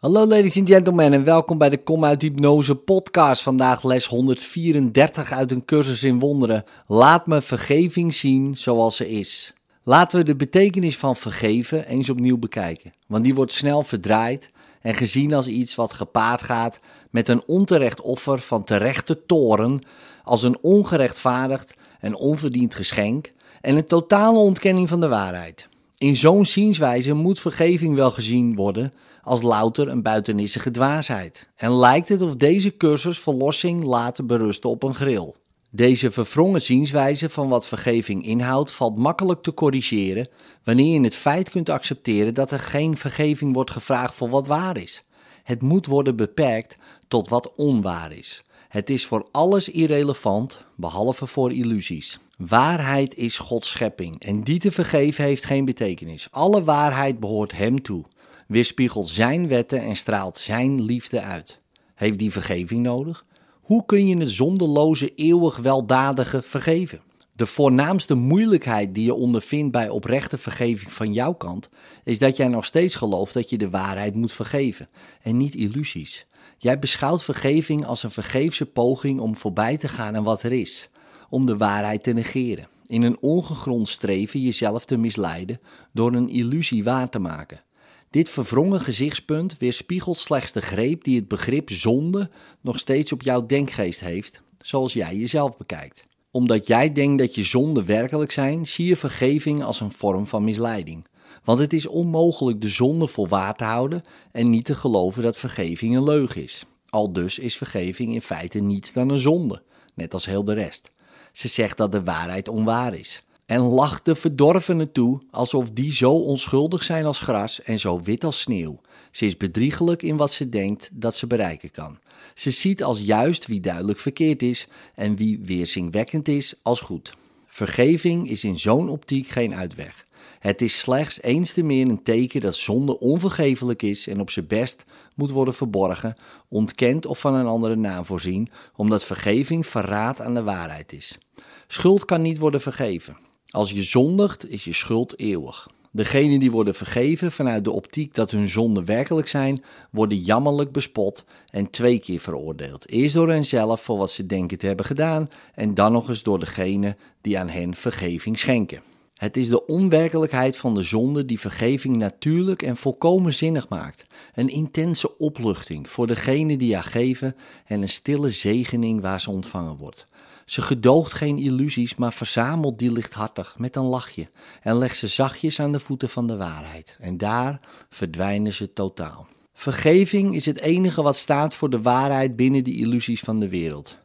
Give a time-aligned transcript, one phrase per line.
[0.00, 3.42] Hallo ladies and gentlemen en welkom bij de Kom uit Hypnose podcast.
[3.42, 6.64] Vandaag les 134 uit een cursus in wonderen.
[6.86, 9.52] Laat me vergeving zien zoals ze is.
[9.82, 12.92] Laten we de betekenis van vergeven eens opnieuw bekijken.
[13.06, 14.50] Want die wordt snel verdraaid
[14.80, 16.80] en gezien als iets wat gepaard gaat
[17.10, 19.80] met een onterecht offer van terechte toren,
[20.24, 25.68] als een ongerechtvaardigd en onverdiend geschenk en een totale ontkenning van de waarheid.
[25.96, 28.92] In zo'n zienswijze moet vergeving wel gezien worden
[29.22, 31.48] als louter een buitenissige dwaasheid.
[31.56, 35.34] En lijkt het of deze cursus verlossing laten berusten op een grill.
[35.70, 40.28] Deze verwrongen zienswijze van wat vergeving inhoudt valt makkelijk te corrigeren
[40.64, 44.76] wanneer je het feit kunt accepteren dat er geen vergeving wordt gevraagd voor wat waar
[44.76, 45.02] is.
[45.42, 46.76] Het moet worden beperkt
[47.08, 48.44] tot wat onwaar is.
[48.68, 52.18] Het is voor alles irrelevant, behalve voor illusies.
[52.36, 56.28] Waarheid is Gods schepping en die te vergeven heeft geen betekenis.
[56.30, 58.04] Alle waarheid behoort Hem toe,
[58.50, 61.58] weerspiegelt Zijn wetten en straalt Zijn liefde uit.
[61.94, 63.24] Heeft die vergeving nodig?
[63.60, 67.00] Hoe kun je het zondeloze, eeuwig weldadige vergeven?
[67.32, 71.68] De voornaamste moeilijkheid die je ondervindt bij oprechte vergeving van jouw kant,
[72.04, 74.88] is dat jij nog steeds gelooft dat je de waarheid moet vergeven
[75.22, 76.26] en niet illusies.
[76.58, 80.88] Jij beschouwt vergeving als een vergeefse poging om voorbij te gaan aan wat er is
[81.28, 82.68] om de waarheid te negeren.
[82.86, 85.60] In een ongegrond streven jezelf te misleiden
[85.92, 87.62] door een illusie waar te maken.
[88.10, 92.30] Dit verwrongen gezichtspunt weerspiegelt slechts de greep die het begrip zonde
[92.60, 96.04] nog steeds op jouw denkgeest heeft, zoals jij jezelf bekijkt.
[96.30, 100.44] Omdat jij denkt dat je zonden werkelijk zijn, zie je vergeving als een vorm van
[100.44, 101.06] misleiding.
[101.44, 104.02] Want het is onmogelijk de zonde voor waar te houden
[104.32, 106.64] en niet te geloven dat vergeving een leugen is.
[106.88, 109.62] Al dus is vergeving in feite niets dan een zonde,
[109.94, 110.90] net als heel de rest.
[111.32, 113.22] Ze zegt dat de waarheid onwaar is.
[113.50, 118.24] En lacht de verdorvenen toe alsof die zo onschuldig zijn als gras en zo wit
[118.24, 118.80] als sneeuw.
[119.10, 121.98] Ze is bedriegelijk in wat ze denkt dat ze bereiken kan.
[122.34, 127.14] Ze ziet als juist wie duidelijk verkeerd is en wie weerzingwekkend is als goed.
[127.46, 130.06] Vergeving is in zo'n optiek geen uitweg.
[130.38, 134.46] Het is slechts eens te meer een teken dat zonde onvergevelijk is en op zijn
[134.46, 134.84] best
[135.14, 136.16] moet worden verborgen,
[136.48, 141.18] ontkend of van een andere naam voorzien, omdat vergeving verraad aan de waarheid is.
[141.66, 143.28] Schuld kan niet worden vergeven.
[143.50, 145.68] Als je zondigt, is je schuld eeuwig.
[145.92, 151.24] Degenen die worden vergeven vanuit de optiek dat hun zonden werkelijk zijn, worden jammerlijk bespot
[151.50, 152.88] en twee keer veroordeeld.
[152.88, 156.38] Eerst door henzelf voor wat ze denken te hebben gedaan en dan nog eens door
[156.38, 158.82] degene die aan hen vergeving schenken.
[159.20, 164.04] Het is de onwerkelijkheid van de zonde die vergeving natuurlijk en volkomen zinnig maakt.
[164.34, 167.36] Een intense opluchting voor degene die haar geven
[167.66, 170.06] en een stille zegening waar ze ontvangen wordt.
[170.44, 174.28] Ze gedoogt geen illusies, maar verzamelt die lichthartig met een lachje
[174.62, 176.96] en legt ze zachtjes aan de voeten van de waarheid.
[177.00, 177.60] En daar
[177.90, 179.26] verdwijnen ze totaal.
[179.54, 183.98] Vergeving is het enige wat staat voor de waarheid binnen de illusies van de wereld.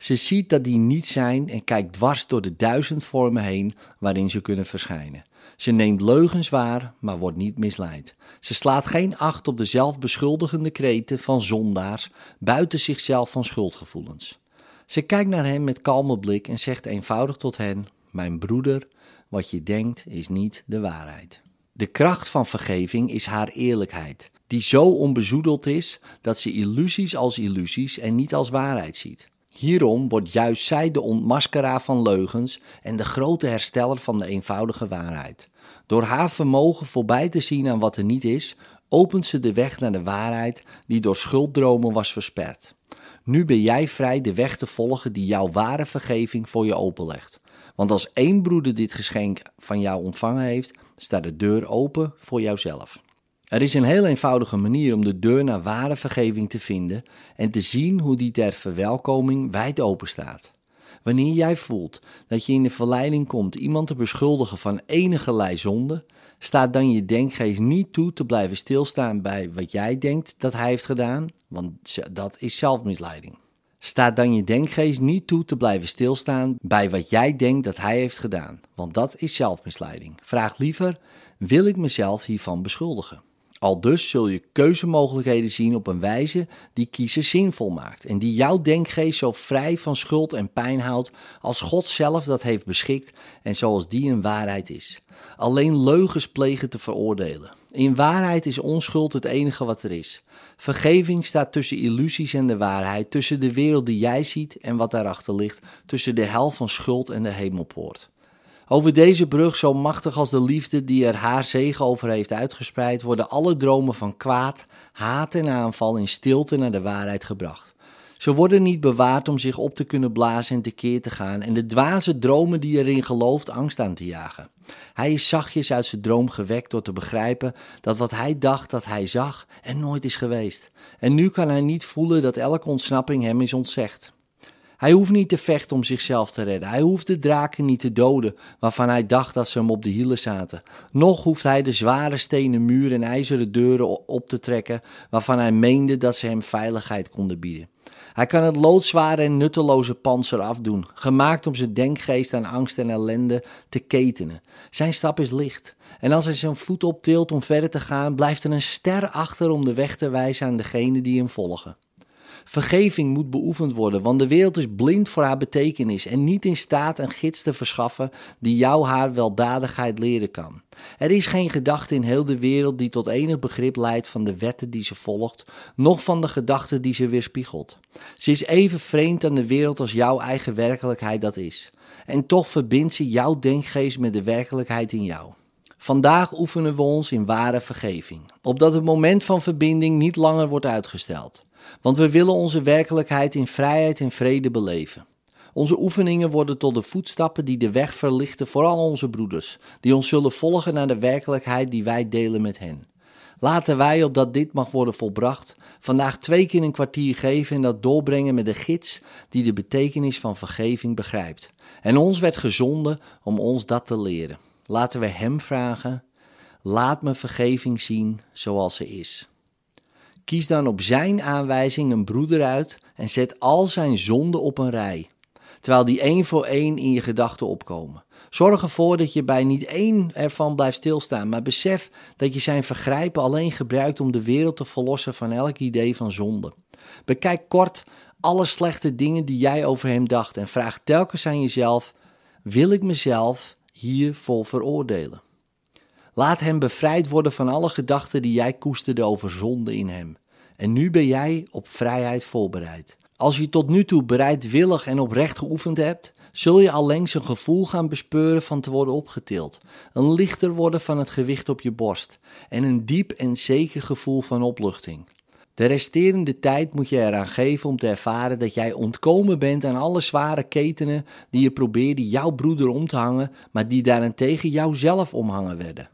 [0.00, 4.30] Ze ziet dat die niet zijn en kijkt dwars door de duizend vormen heen waarin
[4.30, 5.24] ze kunnen verschijnen.
[5.56, 8.14] Ze neemt leugens waar, maar wordt niet misleid.
[8.40, 14.38] Ze slaat geen acht op de zelfbeschuldigende kreten van zondaars buiten zichzelf van schuldgevoelens.
[14.86, 18.88] Ze kijkt naar hen met kalme blik en zegt eenvoudig tot hen: Mijn broeder,
[19.28, 21.40] wat je denkt is niet de waarheid.
[21.72, 27.38] De kracht van vergeving is haar eerlijkheid, die zo onbezoedeld is dat ze illusies als
[27.38, 29.29] illusies en niet als waarheid ziet.
[29.50, 34.88] Hierom wordt juist zij de ontmaskeraar van leugens en de grote hersteller van de eenvoudige
[34.88, 35.48] waarheid.
[35.86, 38.56] Door haar vermogen voorbij te zien aan wat er niet is,
[38.88, 42.74] opent ze de weg naar de waarheid die door schulddromen was versperd.
[43.24, 47.40] Nu ben jij vrij de weg te volgen die jouw ware vergeving voor je openlegt.
[47.74, 52.40] Want als één broeder dit geschenk van jou ontvangen heeft, staat de deur open voor
[52.40, 53.02] jouzelf.
[53.50, 57.02] Er is een heel eenvoudige manier om de deur naar ware vergeving te vinden
[57.36, 60.52] en te zien hoe die ter verwelkoming wijd open staat.
[61.02, 66.02] Wanneer jij voelt dat je in de verleiding komt iemand te beschuldigen van enige zonde,
[66.38, 70.68] staat dan je denkgeest niet toe te blijven stilstaan bij wat jij denkt dat hij
[70.68, 73.38] heeft gedaan, want dat is zelfmisleiding.
[73.78, 77.98] Staat dan je denkgeest niet toe te blijven stilstaan bij wat jij denkt dat hij
[77.98, 80.14] heeft gedaan, want dat is zelfmisleiding.
[80.22, 80.98] Vraag liever:
[81.38, 83.28] wil ik mezelf hiervan beschuldigen?
[83.60, 88.34] Al dus zul je keuzemogelijkheden zien op een wijze die kiezen zinvol maakt en die
[88.34, 91.10] jouw denkgeest zo vrij van schuld en pijn houdt
[91.40, 95.00] als God zelf dat heeft beschikt en zoals die een waarheid is.
[95.36, 97.54] Alleen leugens plegen te veroordelen.
[97.70, 100.22] In waarheid is onschuld het enige wat er is.
[100.56, 104.90] Vergeving staat tussen illusies en de waarheid, tussen de wereld die jij ziet en wat
[104.90, 108.10] daarachter ligt, tussen de hel van schuld en de hemelpoort.
[108.72, 113.02] Over deze brug, zo machtig als de liefde die er haar zegen over heeft uitgespreid,
[113.02, 117.74] worden alle dromen van kwaad, haat en aanval in stilte naar de waarheid gebracht.
[118.16, 121.54] Ze worden niet bewaard om zich op te kunnen blazen en tekeer te gaan en
[121.54, 124.48] de dwaze dromen die erin gelooft angst aan te jagen.
[124.92, 128.84] Hij is zachtjes uit zijn droom gewekt door te begrijpen dat wat hij dacht dat
[128.84, 130.70] hij zag er nooit is geweest.
[130.98, 134.12] En nu kan hij niet voelen dat elke ontsnapping hem is ontzegd.
[134.80, 136.68] Hij hoeft niet te vechten om zichzelf te redden.
[136.68, 139.90] Hij hoeft de draken niet te doden, waarvan hij dacht dat ze hem op de
[139.90, 140.62] hielen zaten.
[140.92, 144.80] Nog hoeft hij de zware stenen muur en ijzeren deuren op te trekken,
[145.10, 147.68] waarvan hij meende dat ze hem veiligheid konden bieden.
[148.12, 152.90] Hij kan het loodzware en nutteloze panzer afdoen, gemaakt om zijn denkgeest aan angst en
[152.90, 154.42] ellende te ketenen.
[154.70, 155.76] Zijn stap is licht.
[155.98, 159.50] En als hij zijn voet optilt om verder te gaan, blijft er een ster achter
[159.50, 161.76] om de weg te wijzen aan degenen die hem volgen.
[162.44, 166.56] Vergeving moet beoefend worden, want de wereld is blind voor haar betekenis en niet in
[166.56, 170.62] staat een gids te verschaffen die jou haar weldadigheid leren kan.
[170.98, 174.36] Er is geen gedachte in heel de wereld die tot enig begrip leidt van de
[174.36, 175.44] wetten die ze volgt,
[175.76, 177.78] noch van de gedachten die ze weerspiegelt.
[178.16, 181.70] Ze is even vreemd aan de wereld als jouw eigen werkelijkheid dat is.
[182.06, 185.32] En toch verbindt ze jouw denkgeest met de werkelijkheid in jou.
[185.82, 190.66] Vandaag oefenen we ons in ware vergeving, opdat het moment van verbinding niet langer wordt
[190.66, 191.44] uitgesteld.
[191.80, 195.06] Want we willen onze werkelijkheid in vrijheid en vrede beleven.
[195.52, 199.94] Onze oefeningen worden tot de voetstappen die de weg verlichten voor al onze broeders, die
[199.94, 202.86] ons zullen volgen naar de werkelijkheid die wij delen met hen.
[203.38, 207.82] Laten wij, opdat dit mag worden volbracht, vandaag twee keer een kwartier geven en dat
[207.82, 211.52] doorbrengen met de gids die de betekenis van vergeving begrijpt.
[211.82, 214.49] En ons werd gezonden om ons dat te leren.
[214.70, 216.04] Laten we Hem vragen:
[216.62, 219.28] laat me vergeving zien zoals ze is.
[220.24, 224.70] Kies dan op zijn aanwijzing een broeder uit en zet al zijn zonden op een
[224.70, 225.08] rij,
[225.60, 228.04] terwijl die één voor één in je gedachten opkomen.
[228.28, 232.64] Zorg ervoor dat je bij niet één ervan blijft stilstaan, maar besef dat je zijn
[232.64, 236.52] vergrijpen alleen gebruikt om de wereld te verlossen van elk idee van zonde.
[237.04, 237.84] Bekijk kort
[238.20, 241.94] alle slechte dingen die jij over hem dacht en vraag telkens aan jezelf:
[242.42, 245.22] wil ik mezelf hiervoor veroordelen?
[246.14, 250.16] Laat hem bevrijd worden van alle gedachten die jij koesterde over zonde in hem.
[250.56, 252.98] En nu ben jij op vrijheid voorbereid.
[253.16, 257.66] Als je tot nu toe bereidwillig en oprecht geoefend hebt, zul je allengs een gevoel
[257.66, 259.58] gaan bespeuren van te worden opgetild,
[259.92, 262.18] een lichter worden van het gewicht op je borst
[262.48, 265.06] en een diep en zeker gevoel van opluchting.
[265.54, 269.76] De resterende tijd moet je eraan geven om te ervaren dat jij ontkomen bent aan
[269.76, 275.14] alle zware ketenen die je probeerde jouw broeder om te hangen, maar die daarentegen jouzelf
[275.14, 275.90] omhangen werden.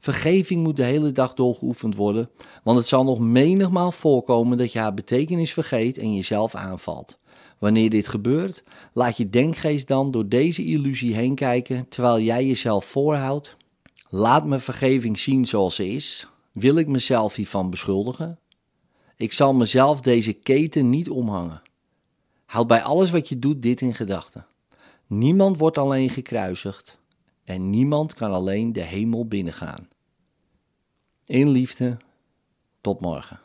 [0.00, 2.30] Vergeving moet de hele dag doorgeoefend worden,
[2.62, 7.18] want het zal nog menigmaal voorkomen dat je haar betekenis vergeet en jezelf aanvalt.
[7.58, 12.84] Wanneer dit gebeurt, laat je denkgeest dan door deze illusie heen kijken terwijl jij jezelf
[12.84, 13.56] voorhoudt.
[14.08, 16.26] Laat me vergeving zien zoals ze is.
[16.52, 18.38] Wil ik mezelf hiervan beschuldigen?
[19.22, 21.62] Ik zal mezelf deze keten niet omhangen.
[22.44, 24.46] Houd bij alles wat je doet dit in gedachten.
[25.06, 26.98] Niemand wordt alleen gekruisigd
[27.44, 29.88] en niemand kan alleen de hemel binnengaan.
[31.24, 31.96] In liefde,
[32.80, 33.40] tot morgen.